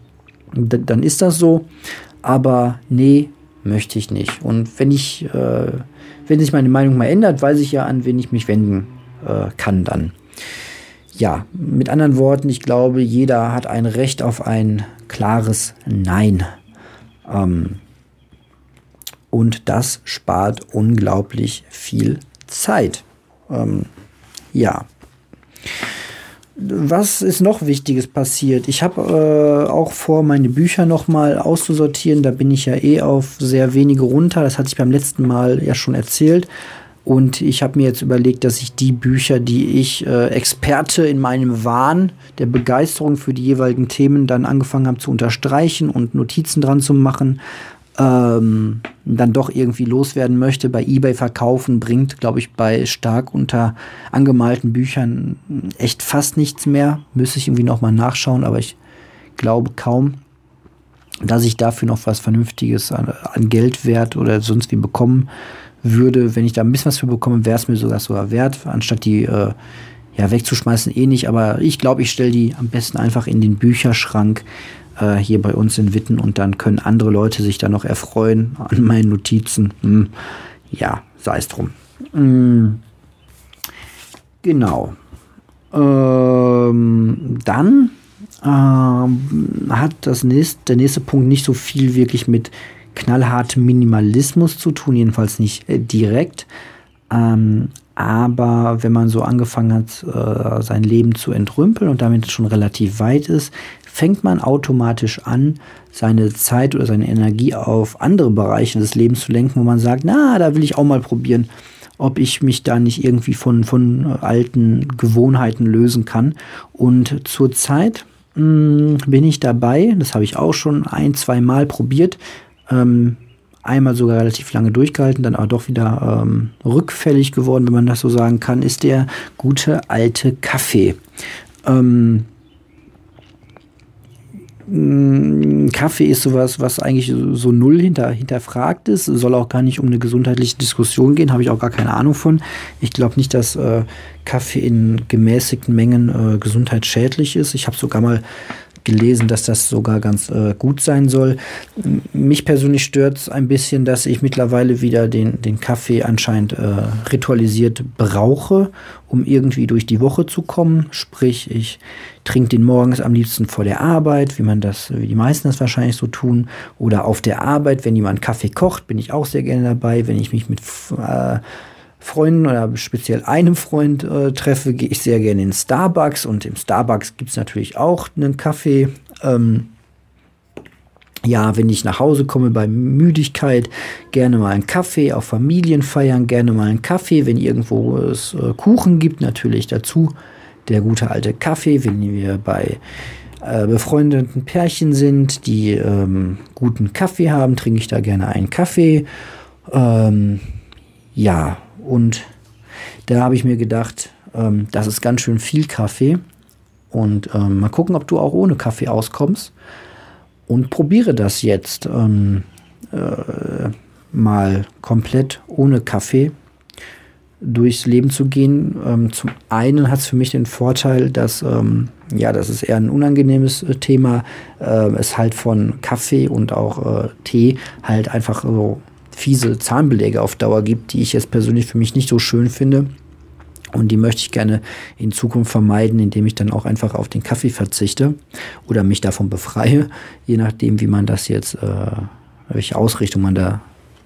[0.54, 1.66] dann ist das so.
[2.22, 3.30] Aber nee,
[3.64, 4.42] möchte ich nicht.
[4.44, 5.72] Und wenn ich, äh,
[6.28, 8.88] wenn sich meine Meinung mal ändert, weiß ich ja, an wen ich mich wenden
[9.26, 10.14] äh, kann dann
[11.20, 16.46] ja, mit anderen Worten, ich glaube, jeder hat ein Recht auf ein klares Nein.
[17.32, 17.80] Ähm,
[19.30, 23.04] und das spart unglaublich viel Zeit.
[23.50, 23.86] Ähm,
[24.54, 24.86] ja.
[26.56, 28.68] Was ist noch Wichtiges passiert?
[28.68, 32.24] Ich habe äh, auch vor, meine Bücher nochmal auszusortieren.
[32.24, 34.42] Da bin ich ja eh auf sehr wenige runter.
[34.42, 36.48] Das hatte ich beim letzten Mal ja schon erzählt.
[37.08, 41.20] Und ich habe mir jetzt überlegt, dass ich die Bücher, die ich äh, Experte in
[41.20, 46.60] meinem Wahn der Begeisterung für die jeweiligen Themen dann angefangen habe zu unterstreichen und Notizen
[46.60, 47.40] dran zu machen,
[47.98, 53.74] ähm, dann doch irgendwie loswerden möchte, bei eBay verkaufen, bringt, glaube ich, bei stark unter
[54.12, 55.38] angemalten Büchern
[55.78, 57.00] echt fast nichts mehr.
[57.14, 58.76] Müsste ich irgendwie nochmal nachschauen, aber ich
[59.38, 60.16] glaube kaum,
[61.24, 65.30] dass ich dafür noch was Vernünftiges an, an Geldwert oder sonst wie bekommen
[65.94, 66.36] würde.
[66.36, 69.06] Wenn ich da ein bisschen was für bekomme, wäre es mir sogar sogar wert, anstatt
[69.06, 69.52] die äh,
[70.18, 71.30] ja, wegzuschmeißen eh nicht.
[71.30, 74.44] Aber ich glaube, ich stelle die am besten einfach in den Bücherschrank
[75.00, 78.56] äh, hier bei uns in Witten und dann können andere Leute sich da noch erfreuen
[78.58, 79.74] an meinen Notizen.
[79.82, 80.10] Hm,
[80.72, 81.72] ja, sei es drum.
[82.12, 82.80] Hm,
[84.42, 84.96] genau.
[85.74, 87.92] Ähm, dann
[88.44, 92.52] ähm, hat das nächste, der nächste Punkt nicht so viel wirklich mit
[92.98, 96.48] knallhartem Minimalismus zu tun, jedenfalls nicht äh, direkt.
[97.12, 102.46] Ähm, aber wenn man so angefangen hat, äh, sein Leben zu entrümpeln und damit schon
[102.46, 103.54] relativ weit ist,
[103.86, 105.56] fängt man automatisch an,
[105.92, 110.04] seine Zeit oder seine Energie auf andere Bereiche des Lebens zu lenken, wo man sagt,
[110.04, 111.50] na, da will ich auch mal probieren,
[111.98, 116.36] ob ich mich da nicht irgendwie von, von alten Gewohnheiten lösen kann.
[116.74, 118.06] Und zurzeit
[118.36, 122.20] hm, bin ich dabei, das habe ich auch schon ein, zwei Mal probiert,
[122.70, 123.18] ähm,
[123.64, 128.00] einmal sogar relativ lange durchgehalten, dann aber doch wieder ähm, rückfällig geworden, wenn man das
[128.00, 130.96] so sagen kann, ist der gute alte Kaffee.
[131.66, 132.26] Ähm,
[134.70, 139.06] Mm, Kaffee ist sowas, was eigentlich so null hinter, hinterfragt ist.
[139.06, 142.14] Soll auch gar nicht um eine gesundheitliche Diskussion gehen, habe ich auch gar keine Ahnung
[142.14, 142.42] von.
[142.82, 143.84] Ich glaube nicht, dass äh,
[144.26, 147.56] Kaffee in gemäßigten Mengen äh, gesundheitsschädlich ist.
[147.56, 148.22] Ich habe sogar mal
[148.88, 151.36] gelesen, dass das sogar ganz äh, gut sein soll.
[152.14, 156.62] Mich persönlich stört es ein bisschen, dass ich mittlerweile wieder den, den Kaffee anscheinend äh,
[157.12, 158.72] ritualisiert brauche,
[159.10, 160.88] um irgendwie durch die Woche zu kommen.
[160.92, 161.80] Sprich, ich
[162.24, 165.60] trinke den morgens am liebsten vor der Arbeit, wie man das, wie die meisten das
[165.60, 166.48] wahrscheinlich so tun,
[166.80, 170.18] oder auf der Arbeit, wenn jemand Kaffee kocht, bin ich auch sehr gerne dabei, wenn
[170.18, 170.62] ich mich mit
[170.98, 171.40] äh,
[172.08, 176.56] Freunden oder speziell einem Freund äh, treffe, gehe ich sehr gerne in Starbucks und im
[176.56, 178.88] Starbucks gibt es natürlich auch einen Kaffee.
[179.22, 179.68] Ähm,
[181.26, 183.70] ja, wenn ich nach Hause komme bei Müdigkeit,
[184.12, 189.00] gerne mal einen Kaffee, auf Familienfeiern gerne mal einen Kaffee, wenn irgendwo es äh, Kuchen
[189.00, 190.14] gibt, natürlich dazu
[190.70, 192.78] der gute alte Kaffee, wenn wir bei
[193.42, 199.06] äh, befreundeten Pärchen sind, die ähm, guten Kaffee haben, trinke ich da gerne einen Kaffee.
[199.74, 200.40] Ähm,
[201.14, 202.24] ja, und
[203.08, 206.20] da habe ich mir gedacht, ähm, das ist ganz schön viel Kaffee.
[206.90, 209.54] Und ähm, mal gucken, ob du auch ohne Kaffee auskommst.
[210.48, 212.44] Und probiere das jetzt ähm,
[212.92, 213.70] äh,
[214.12, 216.32] mal komplett ohne Kaffee
[217.42, 218.76] durchs Leben zu gehen.
[218.86, 222.78] Ähm, zum einen hat es für mich den Vorteil, dass, ähm, ja, das ist eher
[222.78, 224.24] ein unangenehmes äh, Thema,
[224.60, 228.82] äh, es halt von Kaffee und auch äh, Tee halt einfach so
[229.18, 232.86] fiese Zahnbeläge auf Dauer gibt, die ich jetzt persönlich für mich nicht so schön finde.
[233.74, 234.62] Und die möchte ich gerne
[234.98, 238.14] in Zukunft vermeiden, indem ich dann auch einfach auf den Kaffee verzichte
[238.68, 239.90] oder mich davon befreie,
[240.28, 241.92] je nachdem, wie man das jetzt, äh,
[242.48, 243.62] welche Ausrichtung man da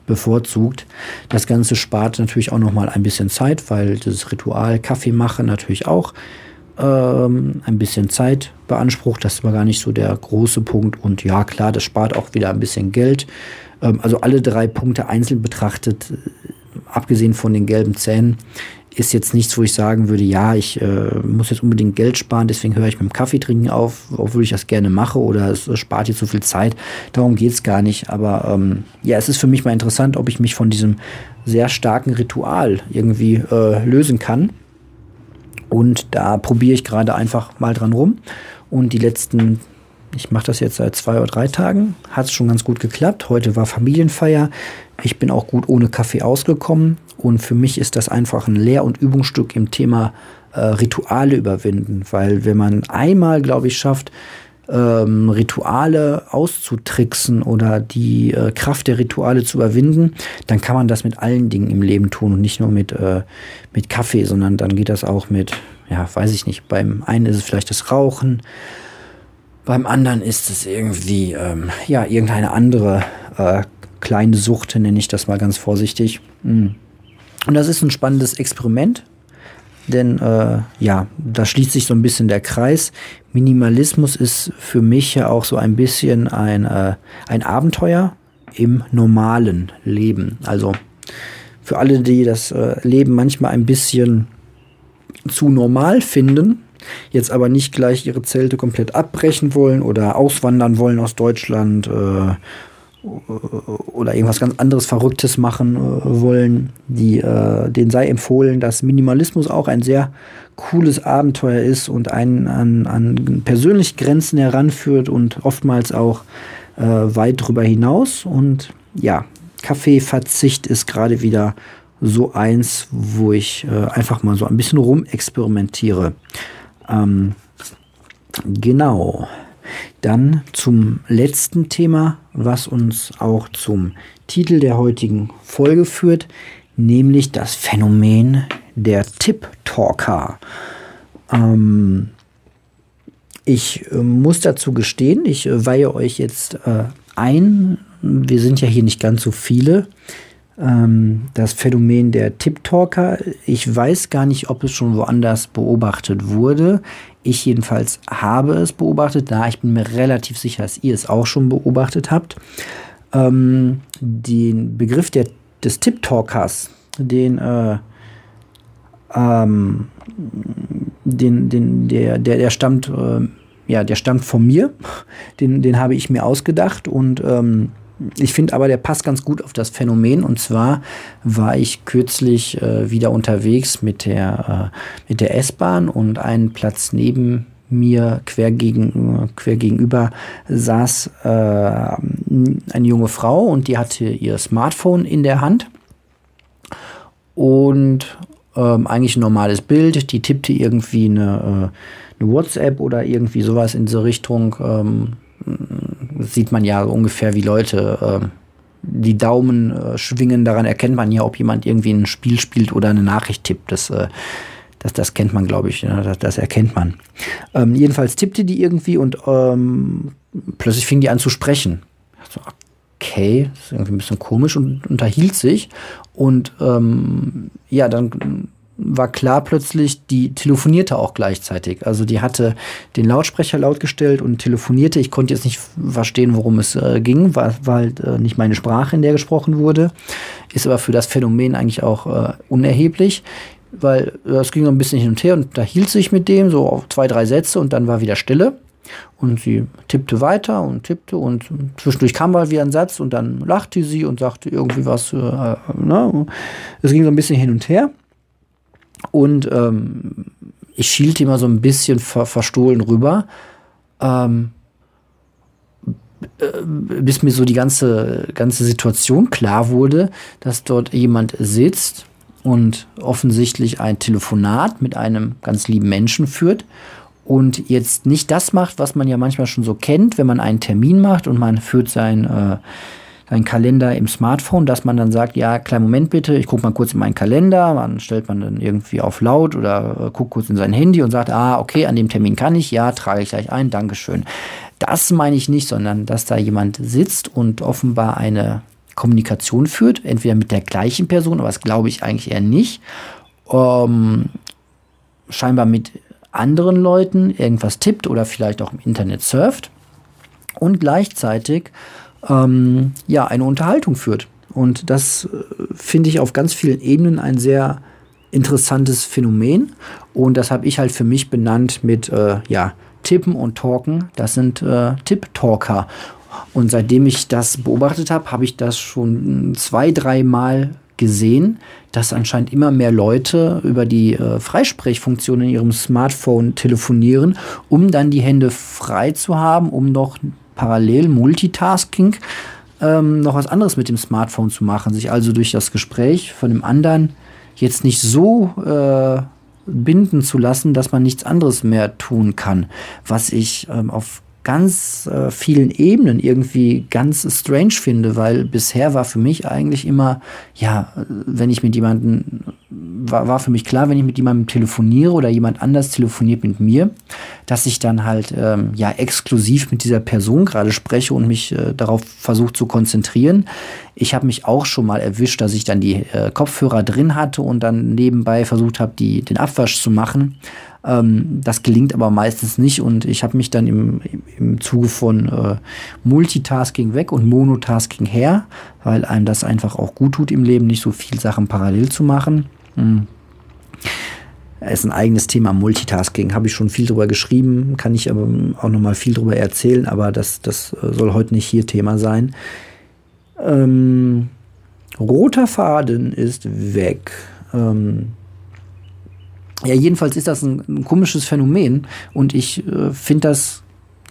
[0.07, 0.87] bevorzugt.
[1.27, 5.87] Das Ganze spart natürlich auch nochmal ein bisschen Zeit, weil das Ritual Kaffee machen natürlich
[5.87, 6.13] auch
[6.79, 9.25] ähm, ein bisschen Zeit beansprucht.
[9.25, 11.03] Das ist aber gar nicht so der große Punkt.
[11.03, 13.27] Und ja, klar, das spart auch wieder ein bisschen Geld.
[13.81, 18.37] Ähm, also alle drei Punkte einzeln betrachtet, äh, abgesehen von den gelben Zähnen,
[18.93, 22.47] ist jetzt nichts, wo ich sagen würde, ja, ich äh, muss jetzt unbedingt Geld sparen,
[22.47, 25.69] deswegen höre ich mit dem Kaffee trinken auf, obwohl ich das gerne mache oder es
[25.79, 26.75] spart jetzt so viel Zeit.
[27.13, 28.09] Darum geht es gar nicht.
[28.09, 30.97] Aber ähm, ja, es ist für mich mal interessant, ob ich mich von diesem
[31.45, 34.51] sehr starken Ritual irgendwie äh, lösen kann.
[35.69, 38.17] Und da probiere ich gerade einfach mal dran rum.
[38.69, 39.61] Und die letzten
[40.15, 41.95] ich mache das jetzt seit zwei oder drei Tagen.
[42.09, 43.29] Hat es schon ganz gut geklappt.
[43.29, 44.49] Heute war Familienfeier.
[45.03, 46.97] Ich bin auch gut ohne Kaffee ausgekommen.
[47.17, 50.13] Und für mich ist das einfach ein Lehr- und Übungsstück im Thema
[50.53, 52.03] äh, Rituale überwinden.
[52.11, 54.11] Weil wenn man einmal, glaube ich, schafft,
[54.69, 60.15] ähm, Rituale auszutricksen oder die äh, Kraft der Rituale zu überwinden,
[60.47, 63.21] dann kann man das mit allen Dingen im Leben tun und nicht nur mit, äh,
[63.73, 65.51] mit Kaffee, sondern dann geht das auch mit,
[65.89, 68.41] ja, weiß ich nicht, beim einen ist es vielleicht das Rauchen,
[69.71, 73.05] beim anderen ist es irgendwie, ähm, ja, irgendeine andere
[73.37, 73.61] äh,
[74.01, 76.19] kleine Sucht, nenne ich das mal ganz vorsichtig.
[76.43, 76.71] Mm.
[77.47, 79.05] Und das ist ein spannendes Experiment,
[79.87, 82.91] denn äh, ja, da schließt sich so ein bisschen der Kreis.
[83.31, 86.95] Minimalismus ist für mich ja auch so ein bisschen ein, äh,
[87.29, 88.17] ein Abenteuer
[88.53, 90.37] im normalen Leben.
[90.43, 90.73] Also
[91.61, 94.27] für alle, die das äh, Leben manchmal ein bisschen
[95.29, 96.61] zu normal finden,
[97.11, 102.35] jetzt aber nicht gleich ihre Zelte komplett abbrechen wollen oder auswandern wollen aus Deutschland, äh,
[103.03, 109.47] oder irgendwas ganz anderes Verrücktes machen äh, wollen, die, äh, denen sei empfohlen, dass Minimalismus
[109.47, 110.13] auch ein sehr
[110.55, 116.21] cooles Abenteuer ist und einen an, an persönliche Grenzen heranführt und oftmals auch
[116.77, 118.25] äh, weit darüber hinaus.
[118.25, 119.25] Und ja,
[119.63, 121.55] Kaffeeverzicht ist gerade wieder
[122.01, 126.13] so eins, wo ich äh, einfach mal so ein bisschen rumexperimentiere.
[126.91, 127.35] Ähm,
[128.45, 129.27] genau.
[130.01, 133.93] Dann zum letzten Thema, was uns auch zum
[134.27, 136.27] Titel der heutigen Folge führt,
[136.75, 140.39] nämlich das Phänomen der Tip-Talker.
[141.31, 142.09] Ähm,
[143.45, 147.77] ich äh, muss dazu gestehen, ich äh, weihe euch jetzt äh, ein.
[148.01, 149.87] Wir sind ja hier nicht ganz so viele.
[150.61, 156.81] Ähm, das Phänomen der Tip-Talker, ich weiß gar nicht, ob es schon woanders beobachtet wurde.
[157.23, 159.31] Ich jedenfalls habe es beobachtet.
[159.31, 162.35] Da ich bin mir relativ sicher, dass ihr es auch schon beobachtet habt.
[163.11, 165.25] Ähm, den Begriff der,
[165.63, 167.77] des Tip-Talkers, den, äh,
[169.15, 169.87] ähm,
[171.03, 173.27] den, den, der, der, der stammt, äh,
[173.67, 174.73] ja, der stammt von mir.
[175.39, 177.71] Den, den habe ich mir ausgedacht und ähm,
[178.17, 180.23] ich finde aber, der passt ganz gut auf das Phänomen.
[180.23, 180.81] Und zwar
[181.23, 184.71] war ich kürzlich äh, wieder unterwegs mit der,
[185.07, 190.11] äh, der S-Bahn und einen Platz neben mir quer, gegen, quer gegenüber
[190.49, 195.69] saß äh, eine junge Frau und die hatte ihr Smartphone in der Hand
[197.33, 198.17] und
[198.55, 200.11] ähm, eigentlich ein normales Bild.
[200.11, 204.55] Die tippte irgendwie eine, äh, eine WhatsApp oder irgendwie sowas in diese Richtung.
[204.59, 205.13] Ähm,
[206.21, 208.27] sieht man ja ungefähr, wie Leute äh,
[208.83, 210.45] die Daumen äh, schwingen.
[210.45, 213.71] Daran erkennt man ja, ob jemand irgendwie ein Spiel spielt oder eine Nachricht tippt.
[213.71, 214.07] Das, äh,
[214.79, 215.81] das, das kennt man, glaube ich.
[215.81, 216.95] Ja, das, das, erkennt man.
[217.53, 220.13] Ähm, jedenfalls tippte die irgendwie und ähm,
[220.57, 221.83] plötzlich fing die an zu sprechen.
[222.29, 222.41] So,
[222.95, 225.69] okay, das ist irgendwie ein bisschen komisch und unterhielt sich.
[226.13, 228.49] Und ähm, ja, dann
[228.83, 231.85] war klar plötzlich, die telefonierte auch gleichzeitig.
[231.85, 232.55] Also die hatte
[232.95, 234.99] den Lautsprecher laut gestellt und telefonierte.
[234.99, 238.95] Ich konnte jetzt nicht verstehen, worum es äh, ging, war, war äh, nicht meine Sprache,
[238.95, 239.91] in der gesprochen wurde.
[240.53, 243.23] Ist aber für das Phänomen eigentlich auch äh, unerheblich,
[243.71, 246.27] weil äh, es ging so ein bisschen hin und her und da hielt sich mit
[246.27, 248.57] dem so auf zwei, drei Sätze und dann war wieder Stille.
[249.17, 251.45] Und sie tippte weiter und tippte und
[251.77, 255.13] zwischendurch kam mal wieder ein Satz und dann lachte sie und sagte irgendwie was.
[255.13, 256.25] Äh, ne?
[256.81, 257.91] Es ging so ein bisschen hin und her.
[259.11, 260.25] Und ähm,
[260.75, 263.27] ich schielte immer so ein bisschen ver verstohlen rüber,
[263.99, 264.51] ähm,
[266.39, 272.05] äh, bis mir so die ganze, ganze Situation klar wurde, dass dort jemand sitzt
[272.43, 276.65] und offensichtlich ein Telefonat mit einem ganz lieben Menschen führt
[277.25, 280.59] und jetzt nicht das macht, was man ja manchmal schon so kennt, wenn man einen
[280.59, 282.57] Termin macht und man führt sein äh,
[283.31, 286.73] einen Kalender im Smartphone, dass man dann sagt, ja, kleinen Moment bitte, ich gucke mal
[286.73, 290.49] kurz in meinen Kalender, dann stellt man dann irgendwie auf laut oder äh, guckt kurz
[290.49, 293.29] in sein Handy und sagt, ah, okay, an dem Termin kann ich, ja, trage ich
[293.29, 294.25] gleich ein, Dankeschön.
[294.79, 298.63] Das meine ich nicht, sondern dass da jemand sitzt und offenbar eine
[298.95, 302.81] Kommunikation führt, entweder mit der gleichen Person, aber das glaube ich eigentlich eher nicht,
[303.49, 304.25] ähm,
[305.29, 305.93] scheinbar mit
[306.33, 309.71] anderen Leuten irgendwas tippt oder vielleicht auch im Internet surft
[310.59, 311.71] und gleichzeitig
[312.27, 314.27] ähm, ja, eine Unterhaltung führt.
[314.53, 317.81] Und das äh, finde ich auf ganz vielen Ebenen ein sehr
[318.31, 319.73] interessantes Phänomen.
[320.13, 324.09] Und das habe ich halt für mich benannt mit, äh, ja, Tippen und Talken.
[324.15, 325.87] Das sind äh, Tipp-Talker.
[326.53, 331.57] Und seitdem ich das beobachtet habe, habe ich das schon zwei, dreimal gesehen,
[331.91, 337.37] dass anscheinend immer mehr Leute über die äh, Freisprechfunktion in ihrem Smartphone telefonieren,
[337.69, 340.17] um dann die Hände frei zu haben, um noch
[340.61, 342.17] parallel Multitasking
[342.81, 346.51] ähm, noch was anderes mit dem Smartphone zu machen, sich also durch das Gespräch von
[346.51, 347.13] dem anderen
[347.55, 349.23] jetzt nicht so äh,
[349.65, 352.67] binden zu lassen, dass man nichts anderes mehr tun kann,
[353.07, 359.05] was ich ähm, auf ganz äh, vielen Ebenen irgendwie ganz strange finde, weil bisher war
[359.05, 360.21] für mich eigentlich immer,
[360.55, 365.11] ja, wenn ich mit jemandem, war, war für mich klar, wenn ich mit jemandem telefoniere
[365.11, 366.89] oder jemand anders telefoniert mit mir,
[367.45, 371.73] dass ich dann halt ähm, ja exklusiv mit dieser Person gerade spreche und mich äh,
[371.75, 373.45] darauf versuche zu konzentrieren.
[373.93, 377.43] Ich habe mich auch schon mal erwischt, dass ich dann die äh, Kopfhörer drin hatte
[377.43, 380.37] und dann nebenbei versucht habe, den Abwasch zu machen.
[380.83, 384.01] Ähm, das gelingt aber meistens nicht und ich habe mich dann im,
[384.37, 385.55] im Zuge von äh,
[386.03, 388.45] Multitasking weg und Monotasking her,
[388.83, 392.03] weil einem das einfach auch gut tut im Leben, nicht so viel Sachen parallel zu
[392.03, 392.45] machen.
[392.75, 393.07] Hm.
[394.59, 396.35] Ist ein eigenes Thema, Multitasking.
[396.35, 398.27] Habe ich schon viel drüber geschrieben, kann ich aber
[398.61, 402.35] auch noch mal viel drüber erzählen, aber das, das soll heute nicht hier Thema sein.
[403.43, 404.29] Ähm,
[404.99, 407.11] roter Faden ist weg.
[407.53, 408.09] Ähm,
[409.65, 413.63] ja, jedenfalls ist das ein, ein komisches Phänomen und ich äh, finde das,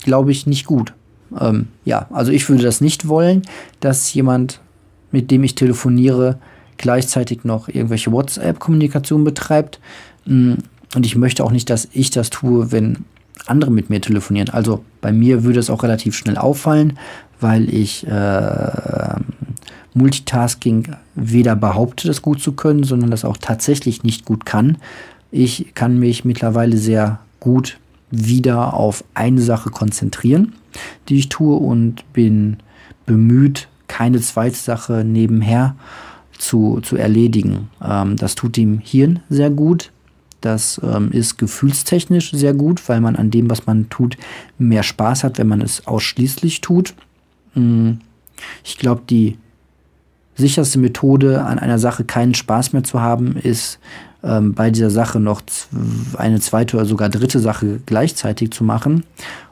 [0.04, 0.94] glaube ich, nicht gut.
[1.38, 3.42] Ähm, ja, also ich würde das nicht wollen,
[3.80, 4.60] dass jemand,
[5.10, 6.38] mit dem ich telefoniere,
[6.76, 9.80] gleichzeitig noch irgendwelche WhatsApp-Kommunikation betreibt.
[10.24, 10.54] Mm,
[10.94, 13.04] und ich möchte auch nicht, dass ich das tue, wenn
[13.46, 14.50] andere mit mir telefonieren.
[14.50, 16.98] Also bei mir würde es auch relativ schnell auffallen,
[17.40, 19.14] weil ich äh,
[19.94, 24.78] Multitasking weder behaupte, das gut zu können, sondern das auch tatsächlich nicht gut kann.
[25.30, 27.78] Ich kann mich mittlerweile sehr gut
[28.10, 30.54] wieder auf eine Sache konzentrieren,
[31.08, 32.58] die ich tue und bin
[33.06, 35.76] bemüht, keine zweite Sache nebenher
[36.36, 37.68] zu, zu erledigen.
[37.82, 39.92] Ähm, das tut dem Hirn sehr gut.
[40.40, 44.16] Das ähm, ist gefühlstechnisch sehr gut, weil man an dem, was man tut,
[44.58, 46.94] mehr Spaß hat, wenn man es ausschließlich tut.
[47.54, 47.92] Mm,
[48.64, 49.36] ich glaube, die
[50.34, 53.78] sicherste Methode, an einer Sache keinen Spaß mehr zu haben, ist
[54.22, 55.42] ähm, bei dieser Sache noch
[56.16, 59.04] eine zweite oder sogar dritte Sache gleichzeitig zu machen.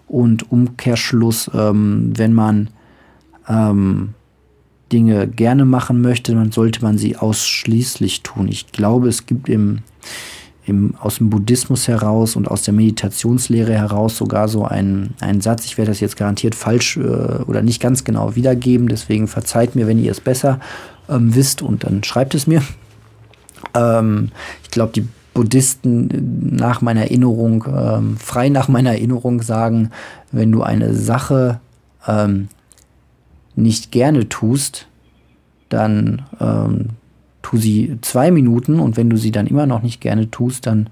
[0.06, 2.70] Und Umkehrschluss, ähm, wenn man
[3.48, 4.14] ähm,
[4.92, 8.48] Dinge gerne machen möchte, dann sollte man sie ausschließlich tun.
[8.48, 9.80] Ich glaube, es gibt im,
[10.64, 15.66] im, aus dem Buddhismus heraus und aus der Meditationslehre heraus sogar so einen, einen Satz,
[15.66, 19.86] ich werde das jetzt garantiert falsch äh, oder nicht ganz genau wiedergeben, deswegen verzeiht mir,
[19.86, 20.58] wenn ihr es besser
[21.08, 22.62] ähm, wisst und dann schreibt es mir.
[23.74, 24.30] Ähm,
[24.62, 29.90] ich glaube, die Buddhisten nach meiner Erinnerung, ähm, frei nach meiner Erinnerung sagen,
[30.32, 31.60] wenn du eine Sache
[32.06, 32.48] ähm,
[33.54, 34.88] nicht gerne tust,
[35.68, 36.86] dann ähm,
[37.42, 40.90] tu sie zwei Minuten und wenn du sie dann immer noch nicht gerne tust, dann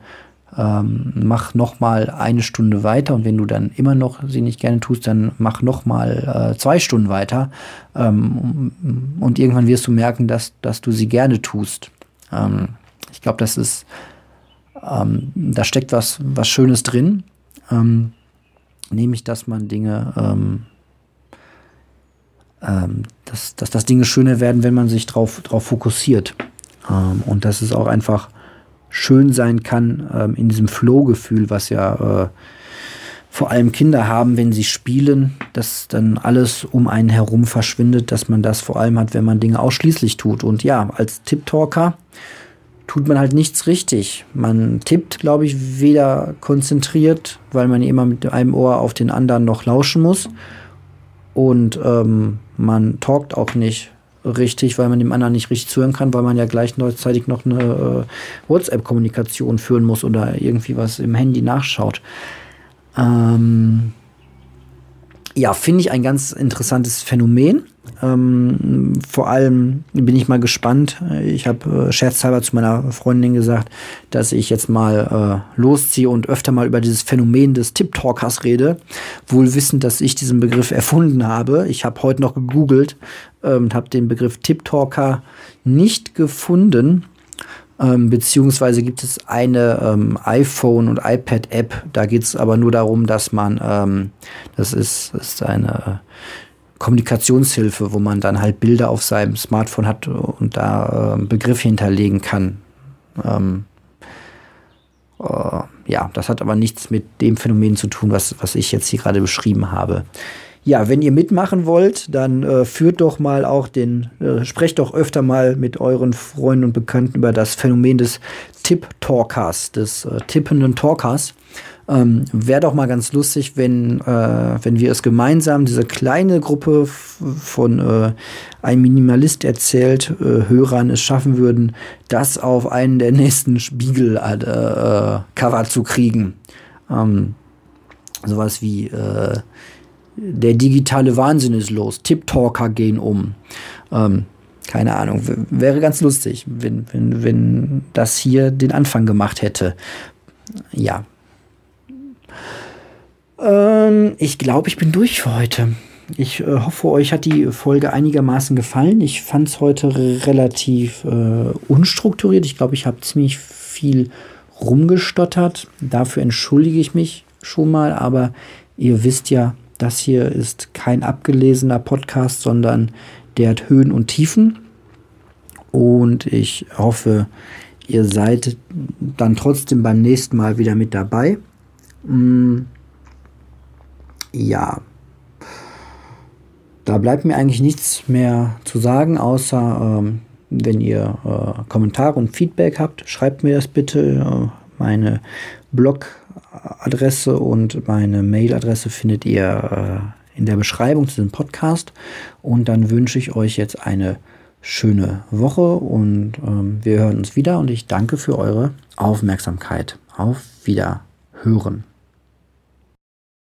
[0.57, 4.61] ähm, mach noch mal eine Stunde weiter und wenn du dann immer noch sie nicht
[4.61, 7.51] gerne tust, dann mach noch mal äh, zwei Stunden weiter
[7.95, 8.73] ähm,
[9.21, 11.91] und irgendwann wirst du merken, dass, dass du sie gerne tust.
[12.33, 12.69] Ähm,
[13.13, 13.87] ich glaube, das ist,
[14.83, 17.25] ähm, da steckt was, was Schönes drin,
[17.71, 18.13] ähm,
[18.91, 20.67] nämlich, dass man Dinge ähm,
[22.63, 26.35] ähm, dass, dass, dass Dinge schöner werden, wenn man sich darauf drauf fokussiert.
[26.89, 28.29] Ähm, und dass es auch einfach
[28.89, 32.29] schön sein kann in diesem Flow-Gefühl, was ja äh,
[33.37, 38.31] vor allem Kinder haben, wenn sie spielen, dass dann alles um einen herum verschwindet, dass
[38.31, 40.43] man das vor allem hat, wenn man Dinge ausschließlich tut.
[40.43, 41.99] Und ja, als Tipptalker
[42.87, 44.25] tut man halt nichts richtig.
[44.33, 49.45] Man tippt, glaube ich, weder konzentriert, weil man immer mit einem Ohr auf den anderen
[49.45, 50.31] noch lauschen muss.
[51.35, 53.93] Und ähm, man talkt auch nicht
[54.25, 57.63] richtig, weil man dem anderen nicht richtig zuhören kann, weil man ja gleichzeitig noch eine
[57.63, 62.01] äh, WhatsApp-Kommunikation führen muss oder irgendwie was im Handy nachschaut.
[62.97, 63.93] Ähm,
[65.35, 67.65] ja, finde ich ein ganz interessantes Phänomen.
[68.03, 71.03] Ähm, vor allem bin ich mal gespannt.
[71.25, 73.69] Ich habe äh, scherzhalber zu meiner Freundin gesagt,
[74.11, 78.79] dass ich jetzt mal äh, losziehe und öfter mal über dieses Phänomen des Tip-Talkers rede.
[79.27, 81.69] Wohl wissend, dass ich diesen Begriff erfunden habe.
[81.69, 82.97] Ich habe heute noch gegoogelt
[83.43, 85.23] ähm, und habe den Begriff Tip-Talker
[85.65, 87.05] nicht gefunden.
[87.79, 91.85] Ähm, beziehungsweise gibt es eine ähm, iPhone- und iPad-App.
[91.93, 94.11] Da geht es aber nur darum, dass man, ähm,
[94.57, 96.01] das ist, ist eine
[96.79, 102.23] Kommunikationshilfe, wo man dann halt Bilder auf seinem Smartphone hat und da äh, Begriffe hinterlegen
[102.23, 102.59] kann.
[103.23, 103.65] Ähm,
[105.21, 108.89] äh, ja, das hat aber nichts mit dem Phänomen zu tun, was, was ich jetzt
[108.89, 110.05] hier gerade beschrieben habe.
[110.67, 114.95] Ja, wenn ihr mitmachen wollt, dann äh, führt doch mal auch den, äh, sprecht doch
[114.95, 118.19] öfter mal mit euren Freunden und Bekannten über das Phänomen des
[118.65, 121.35] Tip-Talkers, des äh, tippenden Talkers.
[121.89, 126.87] Ähm, Wäre doch mal ganz lustig, wenn, äh, wenn wir es gemeinsam, diese kleine Gruppe
[126.87, 128.13] von äh,
[128.61, 131.77] ein Minimalist erzählt, äh, Hörern es schaffen würden,
[132.09, 136.35] das auf einen der nächsten Spiegel-Cover äh, zu kriegen.
[136.91, 137.37] Ähm,
[138.25, 139.39] sowas wie äh,
[140.17, 143.35] der digitale Wahnsinn ist los, Tip-Talker gehen um.
[143.93, 144.25] Ähm,
[144.67, 149.77] keine Ahnung, wäre ganz lustig, wenn, wenn, wenn das hier den Anfang gemacht hätte.
[150.73, 151.05] Ja,
[153.39, 155.69] ähm, ich glaube, ich bin durch für heute.
[156.17, 159.01] Ich äh, hoffe, euch hat die Folge einigermaßen gefallen.
[159.01, 159.95] Ich fand es heute
[160.27, 162.47] relativ äh, unstrukturiert.
[162.47, 164.11] Ich glaube, ich habe ziemlich viel
[164.61, 165.69] rumgestottert.
[165.81, 167.93] Dafür entschuldige ich mich schon mal.
[167.93, 168.33] Aber
[168.77, 172.93] ihr wisst ja, das hier ist kein abgelesener Podcast, sondern
[173.37, 174.59] der hat Höhen und Tiefen.
[175.73, 177.27] Und ich hoffe,
[177.87, 178.57] ihr seid
[179.01, 181.39] dann trotzdem beim nächsten Mal wieder mit dabei.
[182.05, 182.63] Mm
[184.37, 184.81] ja.
[186.85, 190.21] da bleibt mir eigentlich nichts mehr zu sagen, außer ähm,
[190.51, 194.01] wenn ihr äh, Kommentare und Feedback habt, schreibt mir das bitte.
[194.01, 194.49] Äh,
[194.79, 195.21] meine
[196.87, 201.93] Blogadresse und meine Mailadresse findet ihr äh, in der Beschreibung zu diesem Podcast.
[202.43, 204.19] Und dann wünsche ich euch jetzt eine
[204.61, 209.99] schöne Woche und ähm, wir hören uns wieder und ich danke für eure Aufmerksamkeit.
[210.17, 211.96] Auf Wiederhören.